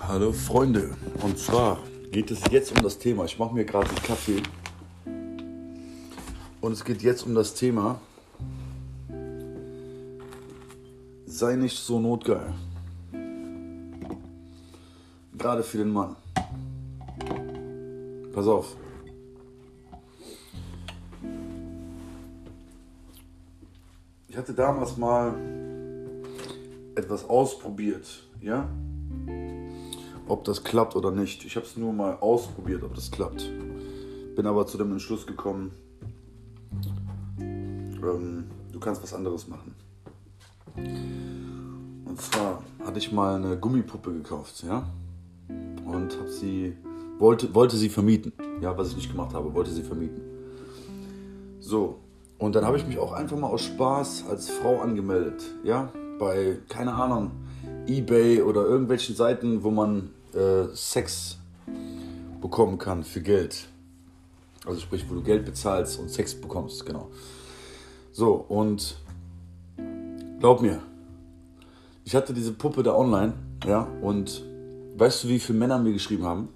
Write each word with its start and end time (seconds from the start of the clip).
Hallo 0.00 0.32
Freunde, 0.32 0.96
und 1.22 1.38
zwar 1.38 1.78
geht 2.12 2.30
es 2.30 2.40
jetzt 2.50 2.72
um 2.76 2.82
das 2.82 2.98
Thema. 2.98 3.24
Ich 3.24 3.38
mache 3.38 3.54
mir 3.54 3.64
gerade 3.64 3.88
einen 3.88 4.02
Kaffee. 4.02 4.42
Und 6.60 6.72
es 6.72 6.84
geht 6.84 7.02
jetzt 7.02 7.26
um 7.26 7.34
das 7.34 7.54
Thema. 7.54 8.00
Sei 11.26 11.56
nicht 11.56 11.78
so 11.78 12.00
notgeil. 12.00 12.54
Gerade 15.36 15.62
für 15.62 15.78
den 15.78 15.90
Mann. 15.90 16.16
Pass 18.32 18.46
auf. 18.46 18.76
Ich 24.28 24.36
hatte 24.36 24.54
damals 24.54 24.96
mal 24.96 25.34
etwas 26.94 27.28
ausprobiert, 27.28 28.28
ja? 28.40 28.68
Ob 30.28 30.44
das 30.44 30.64
klappt 30.64 30.96
oder 30.96 31.10
nicht. 31.10 31.44
Ich 31.44 31.56
habe 31.56 31.66
es 31.66 31.76
nur 31.76 31.92
mal 31.92 32.16
ausprobiert, 32.20 32.82
ob 32.82 32.94
das 32.94 33.10
klappt. 33.10 33.48
Bin 34.34 34.46
aber 34.46 34.66
zu 34.66 34.76
dem 34.76 34.92
Entschluss 34.92 35.26
gekommen, 35.26 35.70
ähm, 37.40 38.44
du 38.72 38.80
kannst 38.80 39.02
was 39.02 39.14
anderes 39.14 39.48
machen. 39.48 39.74
Und 42.04 42.20
zwar 42.20 42.62
hatte 42.84 42.98
ich 42.98 43.12
mal 43.12 43.36
eine 43.36 43.56
Gummipuppe 43.56 44.12
gekauft, 44.12 44.62
ja? 44.66 44.88
Und 45.84 46.18
habe 46.18 46.30
sie 46.30 46.76
wollte, 47.18 47.54
wollte 47.54 47.76
sie 47.76 47.88
vermieten. 47.88 48.32
Ja, 48.60 48.76
was 48.76 48.90
ich 48.90 48.96
nicht 48.96 49.10
gemacht 49.10 49.34
habe, 49.34 49.54
wollte 49.54 49.70
sie 49.70 49.82
vermieten. 49.82 50.20
So, 51.60 52.00
und 52.38 52.54
dann 52.54 52.64
habe 52.64 52.76
ich 52.76 52.86
mich 52.86 52.98
auch 52.98 53.12
einfach 53.12 53.38
mal 53.38 53.48
aus 53.48 53.62
Spaß 53.62 54.24
als 54.28 54.50
Frau 54.50 54.80
angemeldet. 54.80 55.42
Ja, 55.64 55.90
bei, 56.18 56.58
keine 56.68 56.94
Ahnung, 56.94 57.30
eBay 57.86 58.42
oder 58.42 58.64
irgendwelchen 58.66 59.14
Seiten, 59.16 59.62
wo 59.62 59.70
man 59.70 60.10
äh, 60.36 60.74
Sex 60.74 61.38
bekommen 62.40 62.78
kann 62.78 63.02
für 63.02 63.20
Geld. 63.20 63.66
Also 64.64 64.80
sprich, 64.80 65.04
wo 65.08 65.14
du 65.14 65.22
Geld 65.22 65.44
bezahlst 65.44 65.98
und 65.98 66.10
Sex 66.10 66.34
bekommst, 66.34 66.84
genau. 66.84 67.08
So, 68.12 68.34
und 68.34 68.96
glaub 70.40 70.60
mir, 70.60 70.80
ich 72.04 72.14
hatte 72.14 72.32
diese 72.32 72.52
Puppe 72.52 72.82
da 72.82 72.94
online, 72.94 73.34
ja, 73.66 73.88
und 74.00 74.44
weißt 74.96 75.24
du, 75.24 75.28
wie 75.28 75.38
viele 75.38 75.58
Männer 75.58 75.78
mir 75.78 75.92
geschrieben 75.92 76.24
haben? 76.24 76.48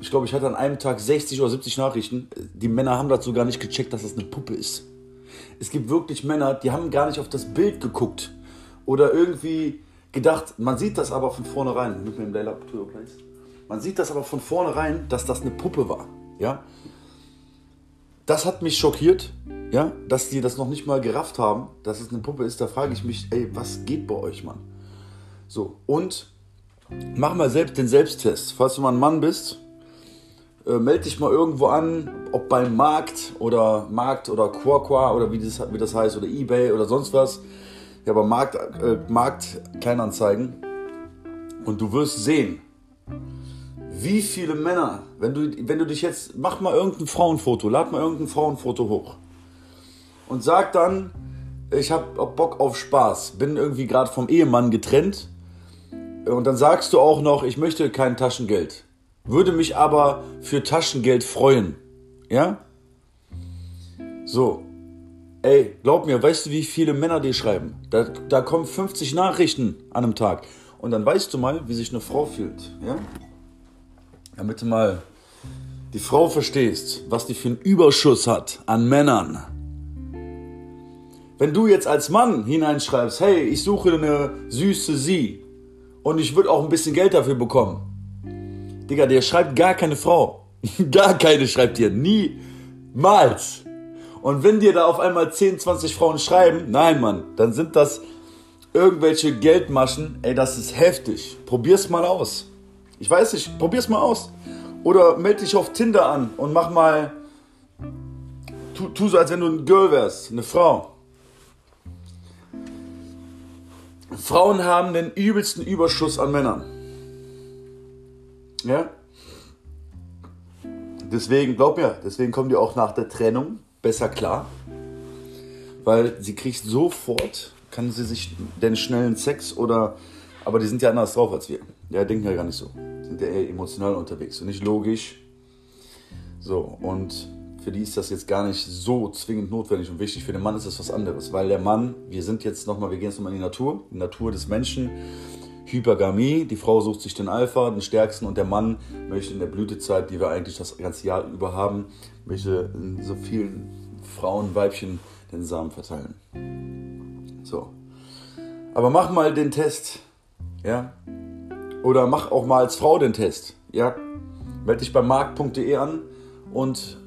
Ich 0.00 0.10
glaube, 0.10 0.26
ich 0.26 0.32
hatte 0.32 0.46
an 0.46 0.54
einem 0.54 0.78
Tag 0.78 1.00
60 1.00 1.40
oder 1.40 1.50
70 1.50 1.76
Nachrichten. 1.78 2.28
Die 2.54 2.68
Männer 2.68 2.96
haben 2.96 3.08
dazu 3.08 3.32
gar 3.32 3.44
nicht 3.44 3.60
gecheckt, 3.60 3.92
dass 3.92 4.02
das 4.02 4.14
eine 4.14 4.24
Puppe 4.24 4.54
ist. 4.54 4.84
Es 5.58 5.70
gibt 5.70 5.88
wirklich 5.88 6.24
Männer, 6.24 6.54
die 6.54 6.70
haben 6.70 6.90
gar 6.90 7.08
nicht 7.08 7.18
auf 7.18 7.28
das 7.28 7.44
Bild 7.46 7.80
geguckt 7.80 8.32
oder 8.86 9.12
irgendwie 9.12 9.80
gedacht, 10.18 10.58
man 10.58 10.78
sieht 10.78 10.98
das 10.98 11.12
aber 11.12 11.30
von 11.30 11.44
vornherein. 11.44 12.04
Man 13.68 13.80
sieht 13.80 13.98
das 13.98 14.10
aber 14.10 14.24
von 14.24 14.40
vornherein, 14.40 15.08
dass 15.08 15.24
das 15.24 15.42
eine 15.42 15.50
Puppe 15.50 15.88
war. 15.88 16.06
Ja? 16.38 16.62
Das 18.26 18.44
hat 18.44 18.62
mich 18.62 18.78
schockiert, 18.78 19.32
ja? 19.70 19.92
dass 20.08 20.28
die 20.28 20.40
das 20.40 20.56
noch 20.56 20.68
nicht 20.68 20.86
mal 20.86 21.00
gerafft 21.00 21.38
haben, 21.38 21.68
dass 21.82 22.00
es 22.00 22.10
eine 22.10 22.18
Puppe 22.18 22.44
ist. 22.44 22.60
Da 22.60 22.66
frage 22.66 22.92
ich 22.92 23.04
mich, 23.04 23.28
ey, 23.30 23.48
was 23.54 23.84
geht 23.84 24.06
bei 24.06 24.14
euch, 24.14 24.44
Mann? 24.44 24.58
So, 25.46 25.76
und 25.86 26.30
mach 27.16 27.34
mal 27.34 27.50
selbst 27.50 27.78
den 27.78 27.88
Selbsttest. 27.88 28.52
Falls 28.52 28.74
du 28.74 28.82
mal 28.82 28.92
ein 28.92 28.98
Mann 28.98 29.20
bist, 29.20 29.58
äh, 30.66 30.78
melde 30.78 31.04
dich 31.04 31.18
mal 31.18 31.30
irgendwo 31.30 31.66
an, 31.66 32.28
ob 32.32 32.48
beim 32.48 32.76
Markt 32.76 33.32
oder 33.38 33.86
Markt 33.90 34.28
oder 34.28 34.48
Quaqua 34.48 35.14
oder 35.14 35.32
wie 35.32 35.38
das, 35.38 35.60
wie 35.72 35.78
das 35.78 35.94
heißt 35.94 36.16
oder 36.16 36.26
Ebay 36.26 36.72
oder 36.72 36.84
sonst 36.84 37.12
was. 37.12 37.40
Ja, 38.08 38.14
aber 38.14 38.24
Markt, 38.24 38.54
äh, 38.54 38.96
Markt 39.08 39.60
Kleinanzeigen. 39.82 40.54
Und 41.66 41.78
du 41.78 41.92
wirst 41.92 42.24
sehen, 42.24 42.62
wie 43.90 44.22
viele 44.22 44.54
Männer, 44.54 45.02
wenn 45.18 45.34
du, 45.34 45.68
wenn 45.68 45.78
du 45.78 45.84
dich 45.84 46.00
jetzt, 46.00 46.38
mach 46.38 46.62
mal 46.62 46.72
irgendein 46.72 47.06
Frauenfoto, 47.06 47.68
lad 47.68 47.92
mal 47.92 48.00
irgendein 48.00 48.28
Frauenfoto 48.28 48.88
hoch 48.88 49.16
und 50.26 50.42
sag 50.42 50.72
dann, 50.72 51.10
ich 51.70 51.90
habe 51.90 52.26
Bock 52.26 52.60
auf 52.60 52.78
Spaß, 52.78 53.32
bin 53.32 53.58
irgendwie 53.58 53.86
gerade 53.86 54.10
vom 54.10 54.28
Ehemann 54.28 54.70
getrennt 54.70 55.28
und 56.24 56.44
dann 56.46 56.56
sagst 56.56 56.94
du 56.94 57.00
auch 57.00 57.20
noch, 57.20 57.42
ich 57.42 57.58
möchte 57.58 57.90
kein 57.90 58.16
Taschengeld 58.16 58.86
würde 59.24 59.52
mich 59.52 59.76
aber 59.76 60.24
für 60.40 60.62
Taschengeld 60.62 61.22
freuen. 61.22 61.76
Ja? 62.30 62.64
So. 64.24 64.62
Ey, 65.42 65.76
glaub 65.84 66.06
mir, 66.06 66.20
weißt 66.20 66.46
du, 66.46 66.50
wie 66.50 66.64
viele 66.64 66.94
Männer 66.94 67.20
dir 67.20 67.32
schreiben? 67.32 67.76
Da, 67.90 68.04
da 68.28 68.40
kommen 68.40 68.66
50 68.66 69.14
Nachrichten 69.14 69.76
an 69.90 70.02
einem 70.02 70.14
Tag. 70.16 70.46
Und 70.78 70.90
dann 70.90 71.06
weißt 71.06 71.32
du 71.32 71.38
mal, 71.38 71.68
wie 71.68 71.74
sich 71.74 71.90
eine 71.90 72.00
Frau 72.00 72.26
fühlt. 72.26 72.76
Ja? 72.84 72.96
Damit 74.36 74.62
du 74.62 74.66
mal 74.66 75.02
die 75.94 76.00
Frau 76.00 76.28
verstehst, 76.28 77.04
was 77.08 77.26
die 77.26 77.34
für 77.34 77.48
einen 77.48 77.58
Überschuss 77.58 78.26
hat 78.26 78.60
an 78.66 78.88
Männern. 78.88 79.44
Wenn 81.38 81.54
du 81.54 81.68
jetzt 81.68 81.86
als 81.86 82.08
Mann 82.08 82.44
hineinschreibst, 82.44 83.20
hey, 83.20 83.42
ich 83.42 83.62
suche 83.62 83.92
eine 83.94 84.30
süße 84.48 84.96
Sie 84.96 85.44
und 86.02 86.18
ich 86.18 86.34
würde 86.34 86.50
auch 86.50 86.64
ein 86.64 86.68
bisschen 86.68 86.94
Geld 86.94 87.14
dafür 87.14 87.36
bekommen, 87.36 87.82
Digga, 88.90 89.06
der 89.06 89.22
schreibt 89.22 89.54
gar 89.54 89.74
keine 89.74 89.94
Frau. 89.94 90.48
gar 90.90 91.16
keine 91.16 91.46
schreibt 91.46 91.78
dir. 91.78 91.90
Niemals. 91.90 93.67
Und 94.22 94.42
wenn 94.42 94.60
dir 94.60 94.72
da 94.72 94.84
auf 94.86 95.00
einmal 95.00 95.32
10, 95.32 95.58
20 95.58 95.94
Frauen 95.94 96.18
schreiben, 96.18 96.70
nein, 96.70 97.00
Mann, 97.00 97.24
dann 97.36 97.52
sind 97.52 97.76
das 97.76 98.00
irgendwelche 98.72 99.36
Geldmaschen. 99.36 100.18
Ey, 100.22 100.34
das 100.34 100.58
ist 100.58 100.78
heftig. 100.78 101.38
Probier's 101.46 101.88
mal 101.88 102.04
aus. 102.04 102.50
Ich 102.98 103.08
weiß 103.08 103.32
nicht, 103.32 103.58
probier's 103.58 103.88
mal 103.88 104.00
aus. 104.00 104.30
Oder 104.84 105.16
melde 105.16 105.40
dich 105.40 105.56
auf 105.56 105.72
Tinder 105.72 106.06
an 106.06 106.30
und 106.36 106.52
mach 106.52 106.70
mal. 106.70 107.12
Tu, 108.74 108.88
tu 108.88 109.08
so, 109.08 109.18
als 109.18 109.30
wenn 109.30 109.40
du 109.40 109.46
ein 109.46 109.64
Girl 109.64 109.90
wärst, 109.90 110.30
eine 110.30 110.42
Frau. 110.42 110.92
Frauen 114.16 114.64
haben 114.64 114.94
den 114.94 115.10
übelsten 115.12 115.64
Überschuss 115.64 116.18
an 116.18 116.32
Männern. 116.32 116.64
Ja? 118.64 118.90
Deswegen, 121.10 121.56
glaub 121.56 121.76
mir, 121.76 121.96
deswegen 122.04 122.32
kommen 122.32 122.48
die 122.48 122.56
auch 122.56 122.76
nach 122.76 122.92
der 122.92 123.08
Trennung 123.08 123.60
besser 123.82 124.08
klar. 124.08 124.46
Weil 125.84 126.20
sie 126.20 126.34
kriegt 126.34 126.64
sofort, 126.64 127.52
kann 127.70 127.90
sie 127.90 128.04
sich 128.04 128.36
den 128.60 128.76
schnellen 128.76 129.16
Sex 129.16 129.56
oder. 129.56 129.96
Aber 130.44 130.58
die 130.58 130.66
sind 130.66 130.82
ja 130.82 130.90
anders 130.90 131.14
drauf 131.14 131.32
als 131.32 131.48
wir. 131.48 131.60
Ja, 131.90 132.04
denken 132.04 132.24
ja 132.24 132.34
gar 132.34 132.44
nicht 132.44 132.56
so. 132.56 132.70
Sind 133.02 133.20
ja 133.20 133.28
eher 133.28 133.48
emotional 133.48 133.94
unterwegs 133.94 134.40
und 134.40 134.46
nicht 134.46 134.62
logisch. 134.64 135.20
So, 136.40 136.78
und 136.80 137.28
für 137.62 137.72
die 137.72 137.82
ist 137.82 137.96
das 137.96 138.10
jetzt 138.10 138.26
gar 138.28 138.46
nicht 138.46 138.64
so 138.64 139.10
zwingend 139.10 139.50
notwendig 139.50 139.90
und 139.90 139.98
wichtig. 139.98 140.24
Für 140.24 140.32
den 140.32 140.42
Mann 140.42 140.56
ist 140.56 140.66
das 140.66 140.78
was 140.78 140.90
anderes, 140.90 141.32
weil 141.32 141.48
der 141.48 141.58
Mann, 141.58 141.94
wir 142.08 142.22
sind 142.22 142.44
jetzt 142.44 142.66
nochmal, 142.66 142.90
wir 142.90 142.98
gehen 142.98 143.08
jetzt 143.08 143.18
nochmal 143.18 143.32
in 143.32 143.38
die 143.38 143.44
Natur, 143.44 143.82
die 143.90 143.98
Natur 143.98 144.32
des 144.32 144.48
Menschen 144.48 144.90
Hypergamie. 145.72 146.44
Die 146.44 146.56
Frau 146.56 146.80
sucht 146.80 147.00
sich 147.00 147.14
den 147.14 147.28
Alpha, 147.28 147.70
den 147.70 147.80
stärksten, 147.80 148.26
und 148.26 148.36
der 148.36 148.44
Mann 148.44 148.78
möchte 149.08 149.32
in 149.32 149.40
der 149.40 149.46
Blütezeit, 149.46 150.10
die 150.10 150.20
wir 150.20 150.28
eigentlich 150.28 150.58
das 150.58 150.76
ganze 150.76 151.06
Jahr 151.06 151.24
über 151.24 151.52
haben, 151.52 151.86
möchte 152.24 152.70
in 152.74 153.02
so 153.02 153.14
vielen 153.14 153.98
Frauen, 154.02 154.54
Weibchen 154.54 154.98
den 155.32 155.44
Samen 155.44 155.70
verteilen. 155.70 156.14
So. 157.42 157.70
Aber 158.74 158.90
mach 158.90 159.10
mal 159.10 159.32
den 159.32 159.50
Test. 159.50 160.00
Ja? 160.64 160.92
Oder 161.82 162.06
mach 162.06 162.30
auch 162.30 162.46
mal 162.46 162.60
als 162.60 162.76
Frau 162.76 162.98
den 162.98 163.12
Test. 163.12 163.54
Ja? 163.72 163.96
Melde 164.64 164.80
dich 164.80 164.92
bei 164.92 165.02
markt.de 165.02 165.76
an 165.76 166.02
und 166.52 166.98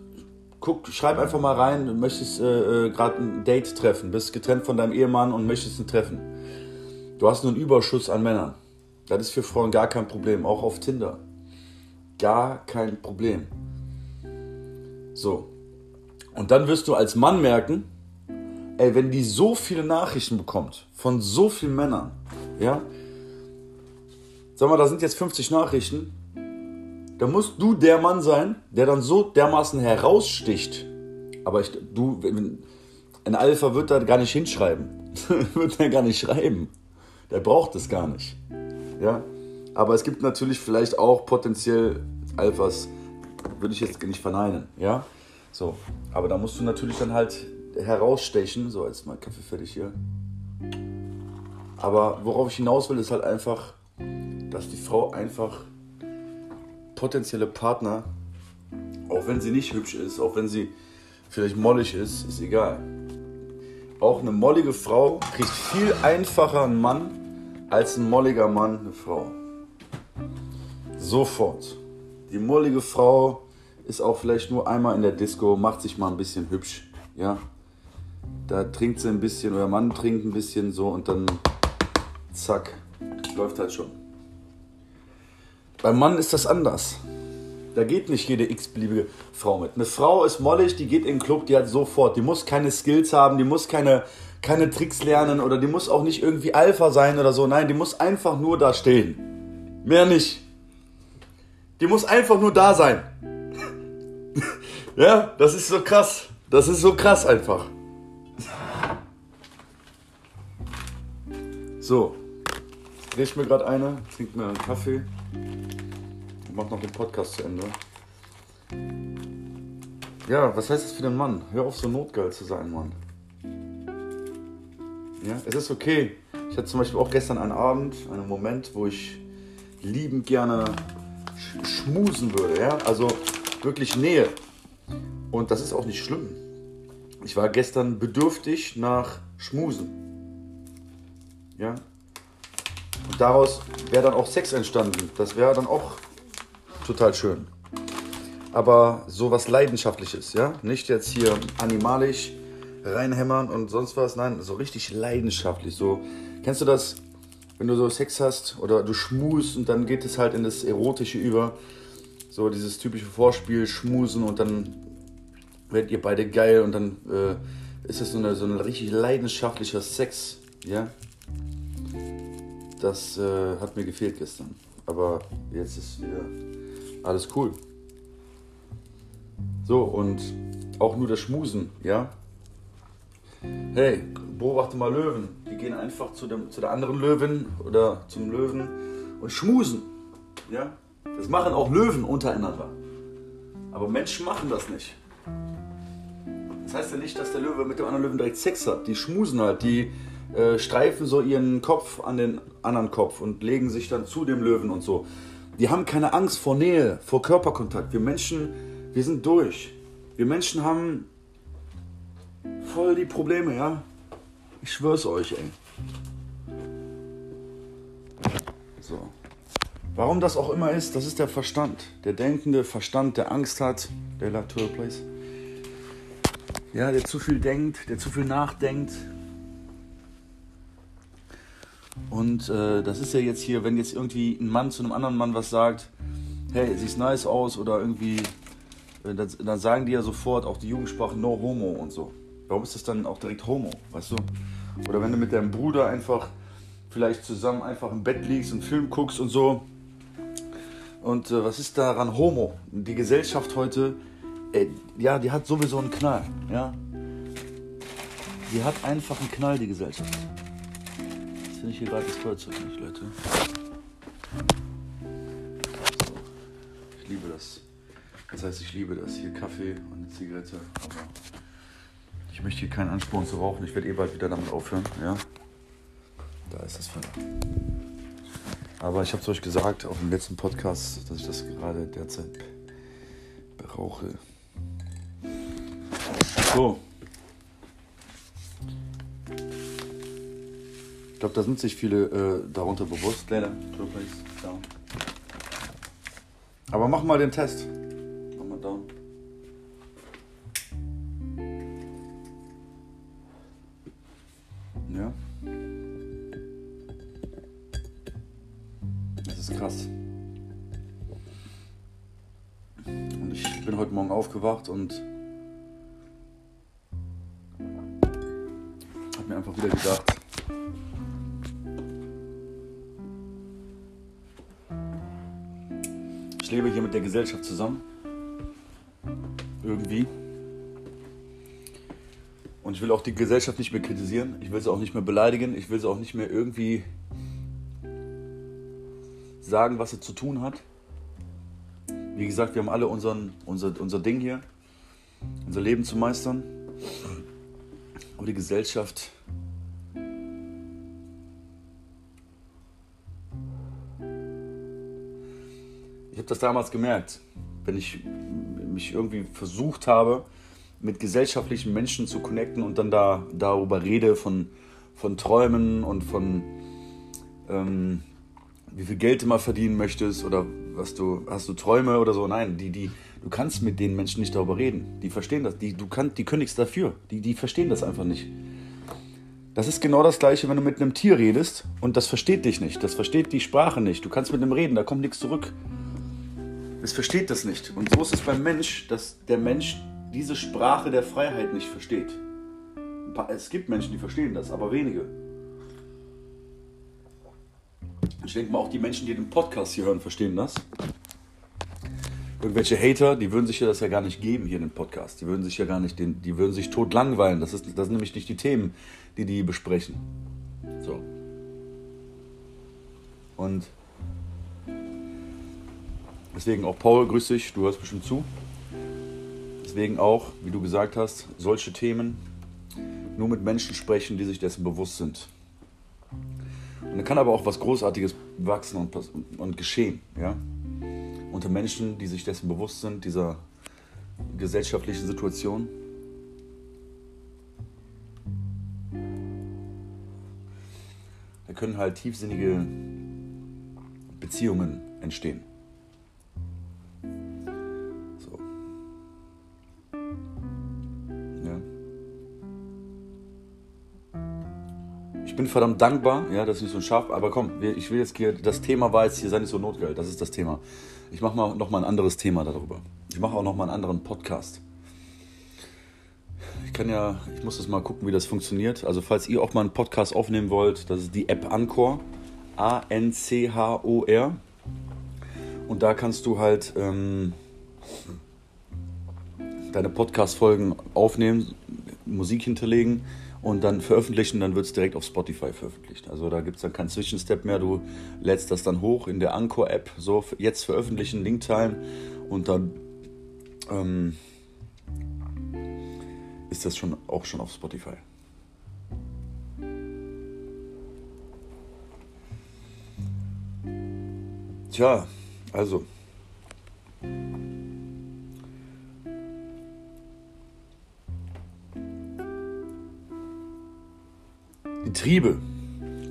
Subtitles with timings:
[0.59, 4.65] guck, schreib einfach mal rein, du möchtest äh, äh gerade ein Date treffen, bist getrennt
[4.65, 6.30] von deinem Ehemann und möchtest ein Treffen.
[7.21, 8.55] Du hast nur einen Überschuss an Männern.
[9.07, 11.19] Das ist für Frauen gar kein Problem, auch auf Tinder.
[12.17, 13.45] Gar kein Problem.
[15.13, 15.47] So.
[16.33, 17.83] Und dann wirst du als Mann merken,
[18.79, 22.09] ey, wenn die so viele Nachrichten bekommt von so vielen Männern,
[22.59, 22.81] ja,
[24.55, 26.13] sag mal, da sind jetzt 50 Nachrichten,
[27.19, 30.87] da musst du der Mann sein, der dann so dermaßen heraussticht.
[31.45, 32.19] Aber ich, du,
[33.25, 35.13] ein Alpha wird da gar nicht hinschreiben.
[35.53, 36.69] wird er gar nicht schreiben.
[37.31, 38.35] Der braucht es gar nicht.
[38.99, 39.23] Ja?
[39.73, 42.01] Aber es gibt natürlich vielleicht auch potenziell
[42.35, 42.89] Alphas,
[43.59, 44.67] würde ich jetzt nicht verneinen.
[44.77, 45.05] Ja?
[45.51, 45.75] So.
[46.13, 48.69] Aber da musst du natürlich dann halt herausstechen.
[48.69, 49.93] So, jetzt mal Kaffee fertig hier.
[51.77, 53.73] Aber worauf ich hinaus will, ist halt einfach,
[54.49, 55.61] dass die Frau einfach
[56.95, 58.03] potenzielle Partner,
[59.09, 60.69] auch wenn sie nicht hübsch ist, auch wenn sie
[61.29, 62.77] vielleicht mollig ist, ist egal.
[63.99, 67.20] Auch eine mollige Frau kriegt viel einfacher einen Mann
[67.71, 69.31] als ein molliger Mann eine Frau.
[70.97, 71.77] Sofort.
[72.29, 73.43] Die mollige Frau
[73.85, 77.37] ist auch vielleicht nur einmal in der Disco, macht sich mal ein bisschen hübsch, ja.
[78.47, 81.25] Da trinkt sie ein bisschen oder Mann trinkt ein bisschen so und dann
[82.33, 82.73] zack,
[83.37, 83.89] läuft halt schon.
[85.81, 86.97] Beim Mann ist das anders.
[87.73, 89.71] Da geht nicht jede x-beliebige Frau mit.
[89.75, 92.69] Eine Frau ist mollig, die geht in den Club, die hat sofort, die muss keine
[92.69, 94.03] Skills haben, die muss keine,
[94.41, 97.47] keine Tricks lernen oder die muss auch nicht irgendwie Alpha sein oder so.
[97.47, 99.83] Nein, die muss einfach nur da stehen.
[99.85, 100.41] Mehr nicht.
[101.79, 103.03] Die muss einfach nur da sein.
[104.95, 106.27] ja, das ist so krass.
[106.49, 107.65] Das ist so krass einfach.
[111.79, 112.15] So,
[112.95, 115.01] jetzt drehe ich mir gerade eine, trinke mir einen Kaffee
[115.33, 117.63] und mache noch den Podcast zu Ende.
[120.29, 121.41] Ja, was heißt das für den Mann?
[121.51, 122.91] Hör auf, so notgeil zu sein, Mann.
[125.23, 126.15] Ja, es ist okay.
[126.49, 129.17] Ich hatte zum Beispiel auch gestern einen Abend, einen Moment, wo ich
[129.83, 130.65] liebend gerne
[131.37, 132.59] sch schmusen würde.
[132.59, 132.77] Ja?
[132.85, 133.07] Also
[133.61, 134.29] wirklich Nähe.
[135.31, 136.29] Und das ist auch nicht schlimm.
[137.23, 139.89] Ich war gestern bedürftig nach Schmusen.
[141.57, 141.75] Ja?
[143.11, 145.11] Und daraus wäre dann auch Sex entstanden.
[145.17, 145.93] Das wäre dann auch
[146.87, 147.47] total schön.
[148.53, 150.53] Aber sowas Leidenschaftliches, ja?
[150.61, 152.33] Nicht jetzt hier animalisch
[152.83, 154.15] reinhämmern und sonst was.
[154.15, 155.75] Nein, so richtig leidenschaftlich.
[155.75, 156.01] So,
[156.43, 156.95] kennst du das,
[157.57, 160.63] wenn du so Sex hast oder du schmusst und dann geht es halt in das
[160.63, 161.57] Erotische über?
[162.29, 164.73] So dieses typische Vorspiel, schmusen und dann
[165.69, 167.35] werdet ihr beide geil und dann äh,
[167.87, 170.89] ist es so, so ein richtig leidenschaftlicher Sex, ja?
[172.79, 174.55] Das äh, hat mir gefehlt gestern.
[174.85, 175.19] Aber
[175.53, 176.25] jetzt ist wieder
[177.03, 177.51] alles cool.
[179.65, 180.21] So, und
[180.79, 182.11] auch nur das Schmusen, ja?
[183.41, 184.03] Hey,
[184.37, 185.29] beobachte mal Löwen.
[185.49, 188.67] Die gehen einfach zu, dem, zu der anderen Löwin oder zum Löwen
[189.19, 189.81] und schmusen.
[190.51, 190.73] Ja?
[191.17, 192.69] Das machen auch Löwen untereinander.
[193.71, 194.93] Aber Menschen machen das nicht.
[196.65, 198.87] Das heißt ja nicht, dass der Löwe mit dem anderen Löwen direkt Sex hat.
[198.87, 199.91] Die schmusen halt, die
[200.35, 204.43] äh, streifen so ihren Kopf an den anderen Kopf und legen sich dann zu dem
[204.43, 205.05] Löwen und so.
[205.57, 207.91] Die haben keine Angst vor Nähe, vor Körperkontakt.
[207.91, 208.49] Wir Menschen,
[208.93, 209.73] wir sind durch.
[210.15, 211.05] Wir Menschen haben
[212.73, 213.83] voll die Probleme, ja?
[214.61, 215.51] Ich schwör's euch, ey.
[218.79, 219.07] So.
[219.95, 221.83] Warum das auch immer ist, das ist der Verstand.
[222.03, 223.89] Der denkende Verstand, der Angst hat,
[224.19, 225.01] der Latour Place.
[226.73, 228.93] Ja, der zu viel denkt, der zu viel nachdenkt,
[232.09, 235.17] und äh, das ist ja jetzt hier, wenn jetzt irgendwie ein Mann zu einem anderen
[235.17, 235.89] Mann was sagt,
[236.53, 238.17] hey, siehst nice aus oder irgendwie,
[239.03, 242.13] äh, dann, dann, sagen die ja sofort auch die Jugendsprache no homo und so.
[242.51, 244.15] Warum ist das dann auch direkt homo, weißt du?
[244.89, 246.27] Oder wenn du mit deinem Bruder einfach
[246.89, 249.61] vielleicht zusammen einfach im Bett liegst und Film guckst und so.
[251.01, 252.59] Und äh, was ist daran homo?
[252.69, 253.95] Die Gesellschaft heute,
[254.51, 254.67] äh,
[254.97, 256.73] ja, die hat sowieso einen Knall, ja.
[258.53, 260.13] Die hat einfach einen Knall, die Gesellschaft
[261.61, 263.01] finde ich hier gerade das Feuerzeug nicht, Leute.
[266.05, 266.13] So.
[267.01, 267.61] Ich liebe das.
[268.29, 269.15] Das heißt, ich liebe das.
[269.15, 270.59] Hier Kaffee und eine Zigarette.
[270.83, 270.95] Aber
[272.41, 273.63] ich möchte hier keinen Ansporn zu rauchen.
[273.65, 274.83] Ich werde eh bald wieder damit aufhören.
[274.99, 275.15] Ja?
[276.49, 277.03] Da ist das Feuer.
[278.79, 282.31] Aber ich habe es euch gesagt, auf dem letzten Podcast, dass ich das gerade derzeit
[283.59, 284.07] berauche.
[286.55, 286.79] So.
[291.19, 293.29] glaube, da sind sich viele äh, darunter bewusst.
[293.29, 293.51] Leider.
[296.71, 297.67] Aber mach mal den Test.
[309.57, 309.87] Krass.
[312.85, 315.01] Und ich bin heute Morgen aufgewacht und
[319.17, 320.03] habe mir einfach wieder gedacht,
[326.41, 327.81] ich lebe hier mit der Gesellschaft zusammen.
[329.63, 330.05] Irgendwie.
[332.63, 334.35] Und ich will auch die Gesellschaft nicht mehr kritisieren.
[334.41, 335.57] Ich will sie auch nicht mehr beleidigen.
[335.57, 336.83] Ich will sie auch nicht mehr irgendwie
[339.51, 340.63] sagen, was sie zu tun hat.
[342.15, 344.41] Wie gesagt, wir haben alle unseren, unser, unser Ding hier,
[345.45, 346.41] unser Leben zu meistern.
[348.17, 348.33] Aber die
[356.21, 357.19] habe das damals gemerkt,
[357.65, 357.99] wenn ich
[358.73, 360.25] mich irgendwie versucht habe,
[360.79, 364.49] mit gesellschaftlichen Menschen zu connecten und dann da darüber rede von,
[364.95, 366.43] von Träumen und von
[367.49, 368.03] ähm,
[368.75, 372.27] wie viel Geld du mal verdienen möchtest oder was du hast du Träume oder so.
[372.27, 374.99] Nein, die, die, du kannst mit den Menschen nicht darüber reden.
[375.01, 375.57] Die verstehen das.
[375.57, 376.93] Die, du kann, die können nichts dafür.
[377.11, 378.27] Die, die verstehen das einfach nicht.
[379.53, 382.61] Das ist genau das gleiche, wenn du mit einem Tier redest und das versteht dich
[382.61, 382.81] nicht.
[382.81, 384.05] Das versteht die Sprache nicht.
[384.05, 385.51] Du kannst mit einem reden, da kommt nichts zurück.
[386.81, 387.73] Es versteht das nicht.
[387.75, 389.77] Und so ist es beim Mensch, dass der Mensch
[390.13, 392.07] diese Sprache der Freiheit nicht versteht.
[393.27, 395.20] Es gibt Menschen, die verstehen das, aber wenige.
[398.23, 400.53] Ich denke mal, auch die Menschen, die den Podcast hier hören, verstehen das.
[402.41, 405.21] Irgendwelche Hater, die würden sich ja das ja gar nicht geben hier in den Podcast.
[405.21, 407.39] Die würden sich ja gar nicht, den, die würden sich tot langweilen.
[407.39, 408.73] Das, ist, das sind nämlich nicht die Themen,
[409.17, 409.95] die die besprechen.
[410.81, 410.99] So.
[413.37, 413.65] Und
[416.35, 418.23] deswegen auch Paul, grüß dich, du hörst bestimmt zu.
[419.63, 422.17] Deswegen auch, wie du gesagt hast, solche Themen
[423.17, 425.27] nur mit Menschen sprechen, die sich dessen bewusst sind.
[426.91, 430.35] Und dann kann aber auch was Großartiges wachsen und, und geschehen, ja.
[431.31, 433.37] Unter Menschen, die sich dessen bewusst sind, dieser
[434.37, 435.69] gesellschaftlichen Situation.
[441.47, 442.65] Da können halt tiefsinnige
[444.19, 445.50] Beziehungen entstehen.
[455.35, 458.61] Bin verdammt dankbar, ja, dass ich so scharf, aber komm, ich will jetzt hier, das
[458.61, 460.59] Thema war jetzt hier, sei nicht so notgeil, das ist das Thema.
[461.11, 462.79] Ich mache mal noch mal ein anderes Thema darüber.
[463.11, 464.61] Ich mache auch noch mal einen anderen Podcast.
[466.65, 468.85] Ich kann ja, ich muss das mal gucken, wie das funktioniert.
[468.85, 471.99] Also falls ihr auch mal einen Podcast aufnehmen wollt, das ist die App Anchor,
[472.55, 474.35] A-N-C-H-O-R.
[475.67, 477.33] Und da kannst du halt ähm,
[479.71, 481.53] deine Podcast-Folgen aufnehmen,
[482.05, 483.01] Musik hinterlegen
[483.41, 486.09] und dann veröffentlichen, dann wird es direkt auf Spotify veröffentlicht.
[486.09, 487.59] Also da gibt es dann keinen Zwischenstep mehr.
[487.59, 487.81] Du
[488.21, 491.77] lädst das dann hoch in der Anchor-App, so jetzt veröffentlichen, Link teilen
[492.29, 492.71] und dann
[493.69, 494.15] ähm,
[496.49, 497.95] ist das schon auch schon auf Spotify.
[504.71, 505.05] Tja,
[505.51, 505.83] also
[514.91, 515.37] die Triebe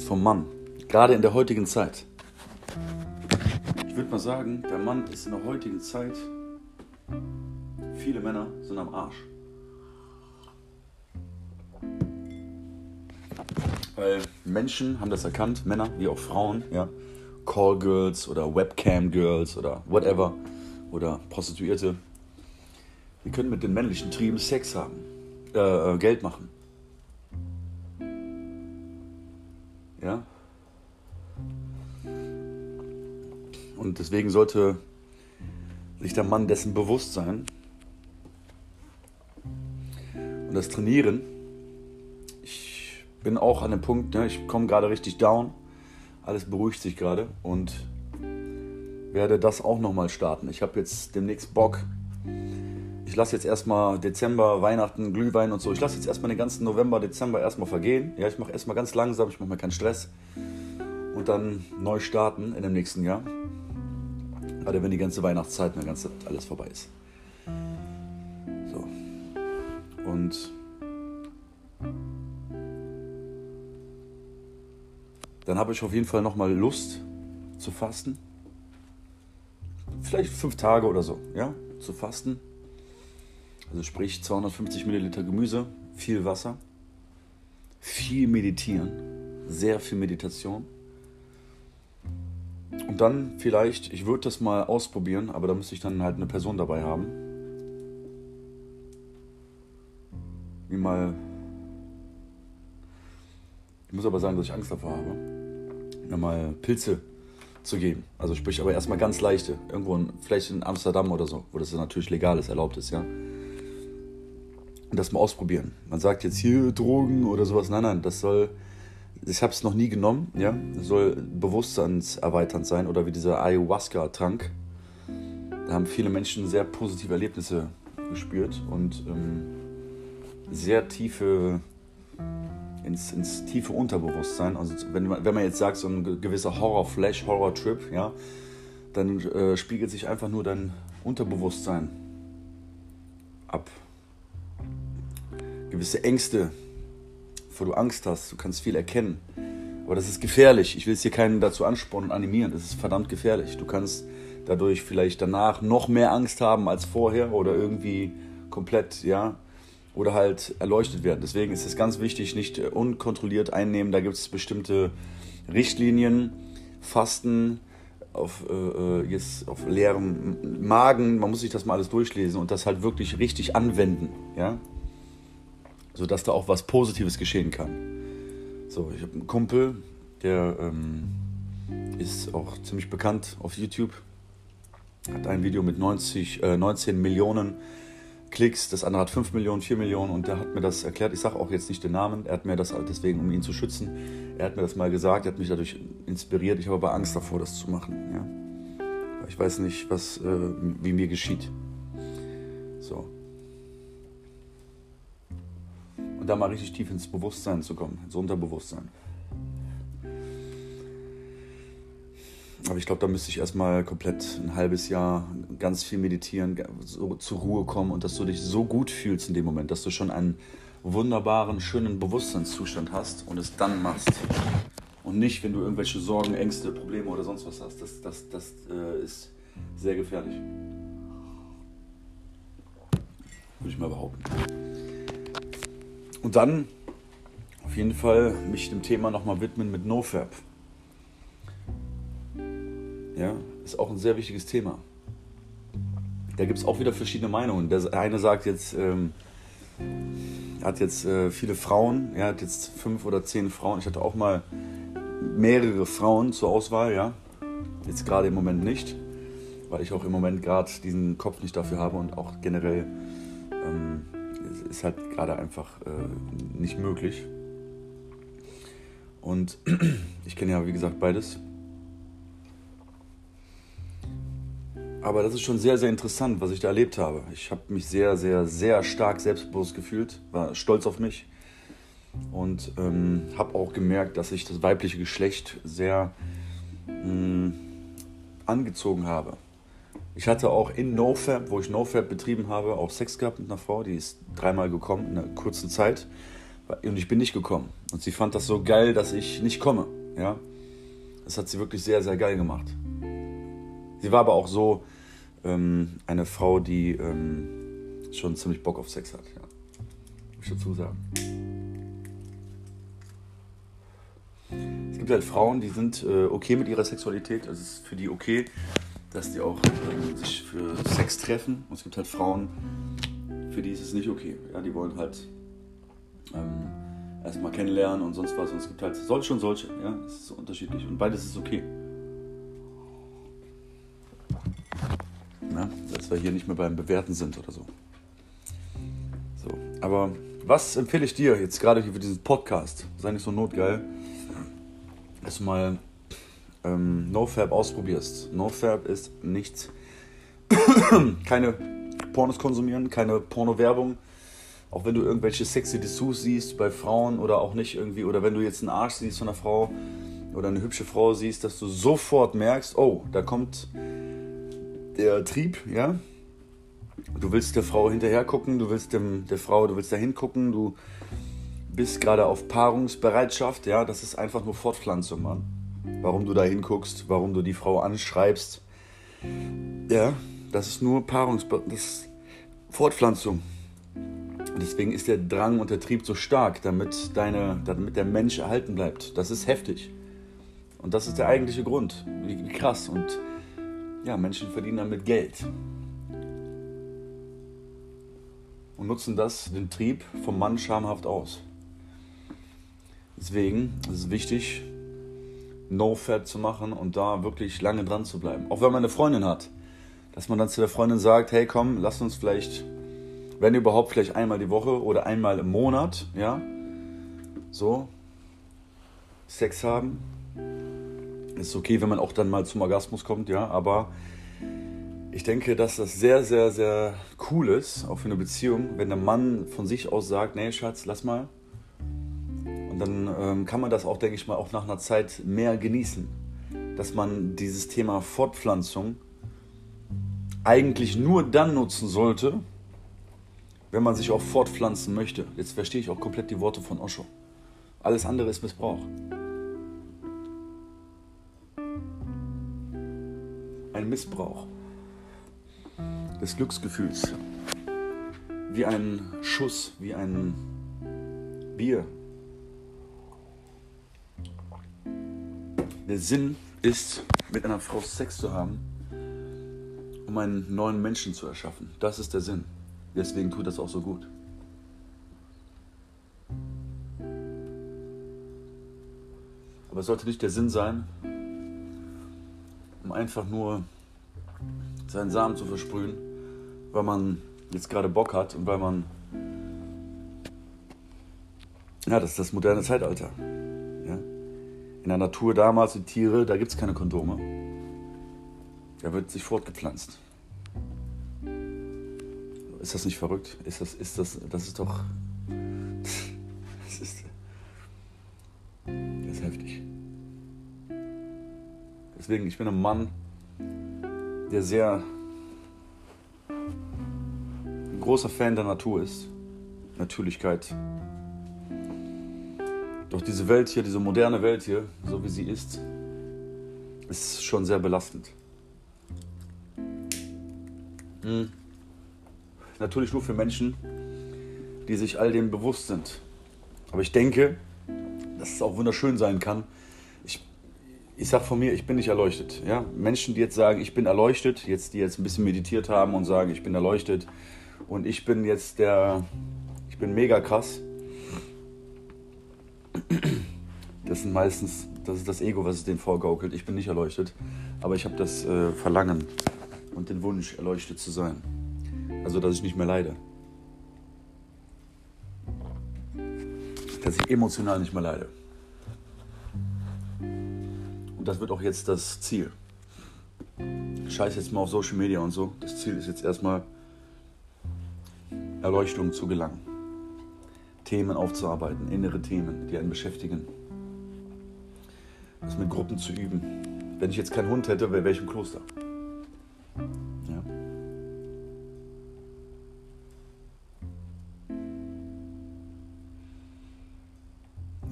[0.07, 0.47] vom Mann,
[0.89, 2.07] gerade in der heutigen Zeit.
[3.87, 6.15] Ich würde mal sagen, der Mann ist in der heutigen Zeit,
[7.97, 9.17] viele Männer sind am Arsch.
[13.97, 16.89] Weil Menschen haben das erkannt, Männer wie auch Frauen, ja,
[17.45, 20.33] Call Girls oder Webcam Girls oder whatever
[20.91, 21.97] oder Prostituierte,
[23.27, 24.95] die können mit den männlichen Trieben Sex haben,
[25.53, 26.49] äh, Geld machen.
[30.03, 30.23] Ja?
[33.77, 34.77] Und deswegen sollte
[36.01, 37.47] sich der Mann dessen bewusst sein.
[40.15, 41.23] Und das Trainieren.
[42.43, 45.53] Ich bin auch an dem Punkt, ne, ich komme gerade richtig down.
[46.23, 47.87] Alles beruhigt sich gerade und
[49.13, 50.49] werde das auch nochmal starten.
[50.49, 51.85] Ich habe jetzt demnächst Bock,
[53.11, 55.73] ich lasse jetzt erstmal Dezember, Weihnachten, Glühwein und so.
[55.73, 58.13] Ich lasse jetzt erstmal den ganzen November, Dezember erstmal vergehen.
[58.17, 60.11] Ja, ich mache erstmal ganz langsam, ich mache mir keinen Stress.
[61.17, 63.25] Und dann neu starten in dem nächsten Jahr.
[64.61, 66.89] Gerade wenn die ganze Weihnachtszeit und ganze alles vorbei ist.
[68.73, 68.85] So.
[70.09, 70.53] Und
[75.47, 77.01] dann habe ich auf jeden Fall nochmal Lust
[77.59, 78.19] zu fasten.
[80.01, 82.39] Vielleicht fünf Tage oder so, ja, zu fasten
[83.71, 86.57] also sprich 250 Milliliter Gemüse, viel Wasser,
[87.79, 88.91] viel meditieren,
[89.47, 90.67] sehr viel Meditation.
[92.89, 96.27] Und dann vielleicht, ich würde das mal ausprobieren, aber da müsste ich dann halt eine
[96.27, 97.07] Person dabei haben.
[100.69, 101.15] Wie mal.
[103.89, 105.15] Ich muss aber sagen, dass ich Angst davor habe,
[106.09, 107.01] mir mal Pilze
[107.65, 108.05] zu geben.
[108.19, 109.59] Also sprich aber erstmal ganz leichte.
[109.69, 113.05] Irgendwo, in, vielleicht in Amsterdam oder so, wo das natürlich legal ist, erlaubt ist, ja
[114.93, 115.73] das mal ausprobieren.
[115.89, 117.69] Man sagt jetzt hier Drogen oder sowas.
[117.69, 118.51] Nein, nein, das soll.
[119.27, 120.57] Ich habe es noch nie genommen, ja.
[120.77, 124.51] Das soll bewusstseinserweiternd sein oder wie dieser Ayahuasca-Trank.
[125.67, 127.69] Da haben viele Menschen sehr positive Erlebnisse
[128.09, 129.43] gespürt und ähm,
[130.51, 131.61] sehr tiefe
[132.85, 134.57] ins, ins tiefe Unterbewusstsein.
[134.57, 138.13] Also wenn man, wenn man jetzt sagt, so ein gewisser Horror-Flash, Horror-Trip, ja,
[138.93, 140.73] dann äh, spiegelt sich einfach nur dein
[141.05, 141.89] Unterbewusstsein
[143.49, 143.71] ab.
[145.71, 146.51] Gewisse Ängste,
[147.49, 149.19] bevor du Angst hast, du kannst viel erkennen.
[149.87, 150.77] Aber das ist gefährlich.
[150.77, 152.53] Ich will es hier keinen dazu anspornen und animieren.
[152.53, 153.57] Das ist verdammt gefährlich.
[153.57, 154.05] Du kannst
[154.47, 158.13] dadurch vielleicht danach noch mehr Angst haben als vorher oder irgendwie
[158.51, 159.37] komplett, ja,
[159.95, 161.21] oder halt erleuchtet werden.
[161.23, 163.93] Deswegen ist es ganz wichtig, nicht unkontrolliert einnehmen.
[163.93, 164.91] Da gibt es bestimmte
[165.53, 166.33] Richtlinien,
[166.81, 167.61] Fasten,
[168.13, 172.51] auf, äh, äh, jetzt auf leerem Magen, man muss sich das mal alles durchlesen und
[172.51, 174.59] das halt wirklich richtig anwenden, ja,
[175.95, 177.71] sodass da auch was Positives geschehen kann.
[178.69, 179.77] So, ich habe einen Kumpel,
[180.23, 181.09] der ähm,
[181.99, 183.93] ist auch ziemlich bekannt auf YouTube,
[185.13, 187.55] hat ein Video mit 90, äh, 19 Millionen
[188.31, 191.13] Klicks, das andere hat 5 Millionen, 4 Millionen und der hat mir das erklärt.
[191.13, 193.53] Ich sage auch jetzt nicht den Namen, er hat mir das deswegen, um ihn zu
[193.53, 193.91] schützen,
[194.39, 196.59] er hat mir das mal gesagt, er hat mich dadurch inspiriert.
[196.61, 197.97] Ich habe aber Angst davor, das zu machen.
[198.15, 199.27] Ja?
[199.29, 200.23] Ich weiß nicht, was, äh,
[200.81, 201.51] wie mir geschieht.
[202.81, 203.09] So.
[206.21, 208.89] Und da mal richtig tief ins Bewusstsein zu kommen, ins Unterbewusstsein.
[212.69, 215.27] Aber ich glaube, da müsste ich erstmal komplett ein halbes Jahr
[215.59, 219.35] ganz viel meditieren, so zur Ruhe kommen und dass du dich so gut fühlst in
[219.35, 220.37] dem Moment, dass du schon einen
[220.83, 224.13] wunderbaren, schönen Bewusstseinszustand hast und es dann machst.
[225.03, 227.81] Und nicht, wenn du irgendwelche Sorgen, Ängste, Probleme oder sonst was hast.
[227.81, 229.31] Das, das, das äh, ist
[229.77, 230.37] sehr gefährlich.
[233.59, 234.60] Würde ich mal behaupten.
[236.23, 236.69] Und dann
[237.65, 240.35] auf jeden Fall mich dem Thema nochmal widmen mit NoFab.
[243.17, 243.35] Ja,
[243.65, 244.79] ist auch ein sehr wichtiges Thema.
[246.37, 247.69] Da gibt es auch wieder verschiedene Meinungen.
[247.69, 249.13] Der eine sagt jetzt, ähm,
[250.63, 253.79] hat jetzt äh, viele Frauen, er hat jetzt fünf oder zehn Frauen.
[253.79, 254.43] Ich hatte auch mal
[255.37, 257.13] mehrere Frauen zur Auswahl, ja.
[257.87, 258.97] Jetzt gerade im Moment nicht,
[259.69, 262.87] weil ich auch im Moment gerade diesen Kopf nicht dafür habe und auch generell
[263.53, 264.03] ähm,
[264.71, 267.25] ist halt gerade einfach äh, nicht möglich.
[269.21, 269.59] Und
[270.25, 271.39] ich kenne ja, wie gesagt, beides.
[275.03, 277.23] Aber das ist schon sehr, sehr interessant, was ich da erlebt habe.
[277.33, 281.27] Ich habe mich sehr, sehr, sehr stark selbstbewusst gefühlt, war stolz auf mich
[282.33, 286.13] und ähm, habe auch gemerkt, dass ich das weibliche Geschlecht sehr
[286.87, 287.55] mh, hm,
[288.47, 289.37] angezogen habe.
[290.21, 293.57] Ich hatte auch in NoFab, wo ich NoFab betrieben habe, auch Sex gehabt mit einer
[293.57, 296.07] Frau, die ist dreimal gekommen in einer kurzen Zeit
[296.83, 297.71] und ich bin nicht gekommen.
[297.91, 299.87] Und sie fand das so geil, dass ich nicht komme.
[300.19, 300.39] Ja?
[301.25, 302.67] Das hat sie wirklich sehr, sehr geil gemacht.
[304.01, 304.85] Sie war aber auch so
[305.43, 309.23] ähm, eine Frau, die ähm, schon ziemlich Bock auf Sex hat.
[309.35, 309.41] Ja.
[310.37, 310.99] Muss ich dazu sagen.
[314.93, 317.49] Es gibt halt Frauen, die sind äh, okay mit ihrer Sexualität.
[317.49, 318.45] Also es ist für die okay,
[319.13, 319.59] dass die auch
[320.17, 321.65] sich für Sex treffen.
[321.69, 322.49] Und es gibt halt Frauen,
[323.51, 324.37] für die ist es nicht okay.
[324.53, 325.27] Ja, die wollen halt
[326.33, 326.67] ähm,
[327.25, 328.53] erstmal kennenlernen und sonst was.
[328.53, 329.67] Und es gibt halt solche und solche.
[329.83, 330.87] Ja, es ist so unterschiedlich.
[330.87, 331.63] Und beides ist okay.
[335.51, 335.69] Ne?
[335.93, 337.67] Dass wir hier nicht mehr beim Bewerten sind oder so.
[339.43, 339.49] So,
[339.81, 340.13] aber
[340.45, 342.87] was empfehle ich dir jetzt gerade hier für diesen Podcast?
[342.99, 343.85] Sei nicht so notgeil,
[345.25, 345.79] dass du mal
[346.65, 348.33] ähm, NoFab ausprobierst.
[348.33, 349.71] NoFab ist nichts,
[351.27, 351.55] keine
[352.13, 353.97] Pornos konsumieren, keine Porno-Werbung.
[354.71, 358.35] Auch wenn du irgendwelche sexy Dessous siehst bei Frauen oder auch nicht irgendwie, oder wenn
[358.35, 359.71] du jetzt einen Arsch siehst von einer Frau
[360.33, 363.69] oder eine hübsche Frau siehst, dass du sofort merkst, oh, da kommt
[364.97, 365.97] der Trieb, ja.
[367.19, 370.53] Du willst der Frau hinterher gucken, du willst dem, der Frau, du willst dahin gucken,
[370.53, 370.77] du
[371.73, 373.85] bist gerade auf Paarungsbereitschaft, ja.
[373.85, 375.60] Das ist einfach nur Fortpflanzung, Mann.
[376.03, 378.63] Warum du da hinguckst, warum du die Frau anschreibst.
[379.89, 380.15] Ja,
[380.53, 382.09] das ist nur Paarungsbereitschaft.
[382.71, 383.43] Fortpflanzung.
[384.61, 388.75] Deswegen ist der Drang und der Trieb so stark, damit, deine, damit der Mensch erhalten
[388.75, 389.17] bleibt.
[389.19, 389.91] Das ist heftig.
[390.79, 392.05] Und das ist der eigentliche Grund.
[392.25, 392.89] Wie krass.
[392.89, 393.19] Und
[394.05, 395.45] ja, Menschen verdienen damit Geld
[398.81, 401.43] und nutzen das, den Trieb vom Mann schamhaft aus.
[403.19, 404.63] Deswegen ist es wichtig,
[405.71, 408.47] No-Fat zu machen und da wirklich lange dran zu bleiben.
[408.51, 409.51] Auch wenn man eine Freundin hat,
[410.13, 412.65] dass man dann zu der Freundin sagt, hey komm, lass uns vielleicht,
[413.39, 416.41] wenn überhaupt, vielleicht einmal die Woche oder einmal im Monat, ja,
[417.51, 417.89] so,
[419.27, 419.99] Sex haben
[421.41, 423.89] ist okay, wenn man auch dann mal zum Orgasmus kommt, ja, aber
[425.13, 426.95] ich denke, dass das sehr, sehr, sehr
[427.31, 430.87] cool ist, auch für eine Beziehung, wenn der Mann von sich aus sagt, nee, Schatz,
[430.87, 431.29] lass mal.
[432.81, 436.09] Dann ähm, kann man das auch, denke ich mal, auch nach einer Zeit mehr genießen.
[436.77, 438.97] dass man dieses Thema Fortpflanzung
[440.45, 442.41] eigentlich nur dann nutzen sollte,
[443.71, 445.27] wenn man sich auch fortpflanzen möchte.
[445.37, 447.05] Jetzt verstehe ich auch komplett die Worte von Osho.
[447.83, 448.79] Alles andere ist Missbrauch.
[453.75, 454.47] Ein Missbrauch
[456.21, 457.13] des Glücksgefühls.
[458.53, 460.35] Wie ein Schuss, wie ein
[461.57, 461.85] Bier.
[465.91, 468.61] Der Sinn ist, mit einer Frau Sex zu haben,
[470.07, 471.69] um einen neuen Menschen zu erschaffen.
[471.81, 472.45] Das ist der Sinn.
[472.95, 474.07] Deswegen tut das auch so gut.
[479.69, 480.85] Aber es sollte nicht der Sinn sein,
[482.85, 483.65] um einfach nur
[484.87, 485.95] seinen Samen zu versprühen,
[486.71, 487.21] weil man
[487.53, 488.85] jetzt gerade Bock hat und weil man.
[491.89, 493.11] Ja, das ist das moderne Zeitalter.
[494.91, 497.17] In der Natur damals, die Tiere, da gibt es keine Kondome.
[498.83, 500.01] Da wird sich fortgepflanzt.
[502.59, 503.37] Ist das nicht verrückt?
[503.45, 504.81] Ist das, ist das, das ist doch.
[506.65, 507.05] Das ist,
[508.65, 509.63] das ist heftig.
[511.97, 512.89] Deswegen, ich bin ein Mann,
[514.33, 514.83] der sehr
[516.29, 519.07] ein großer Fan der Natur ist.
[519.79, 520.53] Natürlichkeit.
[523.01, 525.59] Doch diese Welt hier, diese moderne Welt hier, so wie sie ist,
[526.91, 528.11] ist schon sehr belastend.
[531.01, 531.33] Hm.
[532.59, 533.55] Natürlich nur für Menschen,
[534.69, 535.99] die sich all dem bewusst sind.
[536.73, 537.37] Aber ich denke,
[538.19, 539.45] dass es auch wunderschön sein kann.
[540.05, 540.23] Ich,
[540.99, 542.43] ich sage von mir, ich bin nicht erleuchtet.
[542.47, 542.67] Ja?
[542.77, 546.05] Menschen, die jetzt sagen, ich bin erleuchtet, jetzt, die jetzt ein bisschen meditiert haben und
[546.05, 547.07] sagen, ich bin erleuchtet
[547.67, 549.05] und ich bin jetzt der,
[549.71, 550.61] ich bin mega krass.
[553.85, 556.33] Das sind meistens, das ist das Ego, was es denen vorgaukelt.
[556.33, 557.13] Ich bin nicht erleuchtet,
[557.61, 559.05] aber ich habe das äh, Verlangen
[559.75, 561.17] und den Wunsch, erleuchtet zu sein.
[562.05, 562.95] Also, dass ich nicht mehr leide.
[566.85, 568.09] Dass ich emotional nicht mehr leide.
[570.01, 572.31] Und das wird auch jetzt das Ziel.
[573.89, 575.33] Scheiß jetzt mal auf Social Media und so.
[575.41, 576.43] Das Ziel ist jetzt erstmal
[578.43, 579.50] Erleuchtung zu gelangen.
[580.71, 583.27] Themen aufzuarbeiten, innere Themen, die einen beschäftigen.
[585.21, 586.23] Das mit Gruppen zu üben.
[586.79, 588.41] Wenn ich jetzt keinen Hund hätte, wäre im Kloster.
[590.09, 590.23] Ja.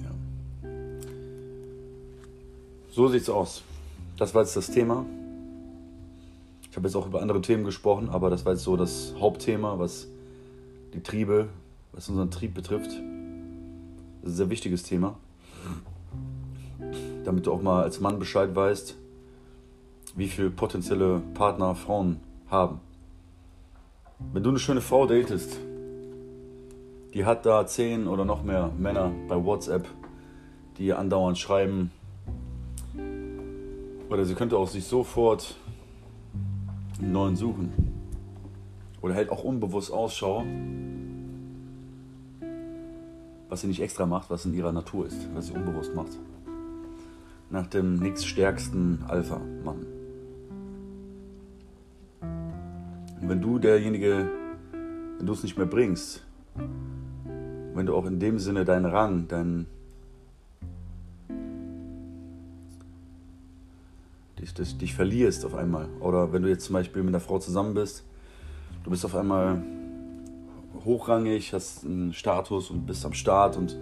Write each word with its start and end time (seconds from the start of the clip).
ja. 0.03 0.11
So 2.91 3.07
sieht's 3.07 3.31
aus. 3.31 3.63
Das 4.17 4.35
war 4.35 4.43
jetzt 4.43 4.57
das 4.57 4.73
Thema. 4.73 5.07
Ich 6.69 6.77
habe 6.77 6.89
jetzt 6.89 6.97
auch 6.97 7.07
über 7.07 7.23
andere 7.23 7.41
Themen 7.43 7.63
gesprochen, 7.63 8.09
aber 8.09 8.29
das 8.29 8.45
war 8.45 8.55
jetzt 8.55 8.65
so 8.65 8.77
das 8.77 9.15
Hauptthema, 9.21 9.79
was 9.79 10.09
die 10.95 11.01
Triebe, 11.01 11.49
was 11.93 12.09
unseren 12.09 12.31
Trieb 12.31 12.55
betrifft. 12.55 12.91
Das 12.91 12.97
ist 12.97 14.35
ein 14.35 14.37
sehr 14.37 14.51
wichtiges 14.51 14.83
Thema. 14.83 15.17
Damit 17.25 17.47
du 17.47 17.53
auch 17.53 17.63
mal 17.63 17.83
als 17.83 18.01
Mann 18.01 18.19
Bescheid 18.19 18.55
weißt, 18.55 18.97
wie 20.17 20.29
viele 20.29 20.51
potenzielle 20.51 21.21
Partner 21.35 21.75
Frauen 21.75 22.21
haben. 22.51 22.81
Wenn 24.33 24.43
du 24.43 24.51
eine 24.51 24.59
schöne 24.59 24.81
Frau 24.81 25.07
datest, 25.07 25.59
die 27.15 27.25
hat 27.25 27.47
da 27.47 27.67
zehn 27.67 28.07
oder 28.07 28.25
noch 28.25 28.43
mehr 28.43 28.71
Männer 28.77 29.13
bei 29.29 29.43
WhatsApp, 29.45 29.87
die 30.77 30.87
ihr 30.87 30.99
andauernd 30.99 31.39
schreiben. 31.39 31.91
Oder 34.11 34.25
sie 34.25 34.35
könnte 34.35 34.57
auch 34.57 34.69
sich 34.69 34.85
sofort 34.85 35.57
einen 36.99 37.13
neuen 37.13 37.37
suchen. 37.37 37.73
Oder 39.01 39.15
hält 39.15 39.31
auch 39.31 39.45
unbewusst 39.45 39.93
Ausschau, 39.93 40.45
was 43.49 43.63
sie 43.63 43.67
nicht 43.67 43.81
extra 43.81 44.07
macht, 44.07 44.31
was 44.31 44.45
in 44.45 44.55
ihrer 44.55 44.73
Natur 44.73 45.07
ist, 45.07 45.29
was 45.35 45.47
sie 45.47 45.53
unbewusst 45.55 45.95
macht. 45.95 46.19
Nach 47.51 47.67
dem 47.67 47.97
nächststärksten 47.97 49.05
Alpha-Mann. 49.09 49.87
Und 53.21 53.29
wenn 53.29 53.41
du 53.41 53.59
derjenige, 53.59 54.31
wenn 55.17 55.27
du 55.27 55.33
es 55.33 55.43
nicht 55.43 55.57
mehr 55.57 55.67
bringst, 55.67 56.25
wenn 57.75 57.87
du 57.87 57.95
auch 57.95 58.07
in 58.07 58.21
dem 58.21 58.39
Sinne 58.39 58.65
deinen 58.65 58.85
Rang, 58.85 59.29
dein 59.29 59.67
dich, 64.39 64.53
dich, 64.53 64.79
dich 64.79 64.95
verlierst 64.95 65.45
auf 65.45 65.55
einmal, 65.55 65.89
oder 66.01 66.33
wenn 66.33 66.43
du 66.43 66.49
jetzt 66.49 66.67
zum 66.67 66.75
Beispiel 66.75 67.03
mit 67.03 67.15
einer 67.15 67.21
Frau 67.21 67.39
zusammen 67.39 67.75
bist, 67.75 68.05
du 68.85 68.91
bist 68.91 69.05
auf 69.05 69.15
einmal 69.15 69.63
hochrangig, 70.85 71.53
hast 71.53 71.85
einen 71.85 72.13
Status 72.13 72.71
und 72.71 72.87
bist 72.87 73.05
am 73.05 73.13
Start 73.13 73.57
und 73.57 73.77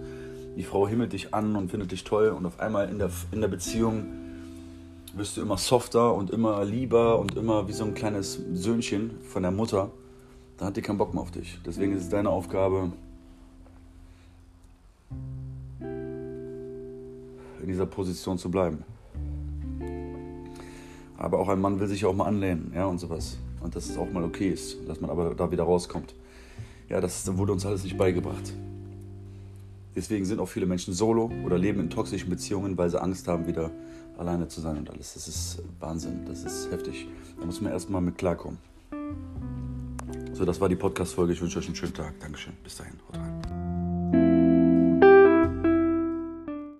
die 0.55 0.63
Frau 0.63 0.87
himmelt 0.87 1.13
dich 1.13 1.33
an 1.33 1.55
und 1.55 1.69
findet 1.69 1.91
dich 1.91 2.03
toll 2.03 2.29
und 2.29 2.45
auf 2.45 2.59
einmal 2.59 2.89
in 2.89 2.99
der, 2.99 3.11
in 3.31 3.41
der 3.41 3.47
Beziehung 3.47 4.05
wirst 5.13 5.37
du 5.37 5.41
immer 5.41 5.57
softer 5.57 6.13
und 6.13 6.29
immer 6.31 6.63
lieber 6.65 7.19
und 7.19 7.35
immer 7.35 7.67
wie 7.67 7.73
so 7.73 7.83
ein 7.83 7.93
kleines 7.93 8.39
Söhnchen 8.53 9.11
von 9.21 9.43
der 9.43 9.51
Mutter, 9.51 9.91
dann 10.57 10.69
hat 10.69 10.77
die 10.77 10.81
keinen 10.81 10.97
Bock 10.97 11.13
mehr 11.13 11.23
auf 11.23 11.31
dich. 11.31 11.59
Deswegen 11.65 11.93
ist 11.93 12.03
es 12.03 12.09
deine 12.09 12.29
Aufgabe, 12.29 12.91
in 17.67 17.67
dieser 17.67 17.85
Position 17.85 18.37
zu 18.37 18.49
bleiben. 18.49 18.83
Aber 21.17 21.39
auch 21.39 21.49
ein 21.49 21.59
Mann 21.59 21.79
will 21.79 21.87
sich 21.87 22.05
auch 22.05 22.13
mal 22.13 22.25
anlehnen, 22.25 22.71
ja, 22.75 22.85
und 22.85 22.99
sowas. 22.99 23.37
Und 23.61 23.75
dass 23.75 23.89
es 23.89 23.97
auch 23.97 24.09
mal 24.11 24.23
okay 24.23 24.49
ist, 24.49 24.77
dass 24.87 25.01
man 25.01 25.09
aber 25.09 25.33
da 25.35 25.51
wieder 25.51 25.63
rauskommt. 25.63 26.13
Ja, 26.89 27.01
das 27.01 27.37
wurde 27.37 27.51
uns 27.51 27.65
alles 27.65 27.83
nicht 27.83 27.97
beigebracht. 27.97 28.53
Deswegen 29.95 30.25
sind 30.25 30.39
auch 30.39 30.47
viele 30.47 30.67
Menschen 30.67 30.93
solo 30.93 31.31
oder 31.43 31.57
leben 31.57 31.79
in 31.79 31.89
toxischen 31.89 32.29
Beziehungen, 32.29 32.77
weil 32.77 32.89
sie 32.89 33.01
Angst 33.01 33.27
haben, 33.27 33.47
wieder 33.47 33.71
alleine 34.17 34.47
zu 34.47 34.61
sein 34.61 34.77
und 34.77 34.89
alles. 34.89 35.15
Das 35.15 35.27
ist 35.27 35.63
Wahnsinn, 35.79 36.25
das 36.27 36.43
ist 36.43 36.71
heftig. 36.71 37.07
Da 37.39 37.45
muss 37.45 37.61
man 37.61 37.71
erstmal 37.71 38.01
mit 38.01 38.17
klarkommen. 38.17 38.59
So, 40.33 40.45
das 40.45 40.61
war 40.61 40.69
die 40.69 40.75
Podcast-Folge. 40.75 41.33
Ich 41.33 41.41
wünsche 41.41 41.57
euch 41.57 41.65
einen 41.65 41.75
schönen 41.75 41.95
Tag. 41.95 42.13
Dankeschön. 42.19 42.53
Bis 42.63 42.77
dahin. 42.77 42.93
Haut 43.07 43.17
rein. 43.17 43.36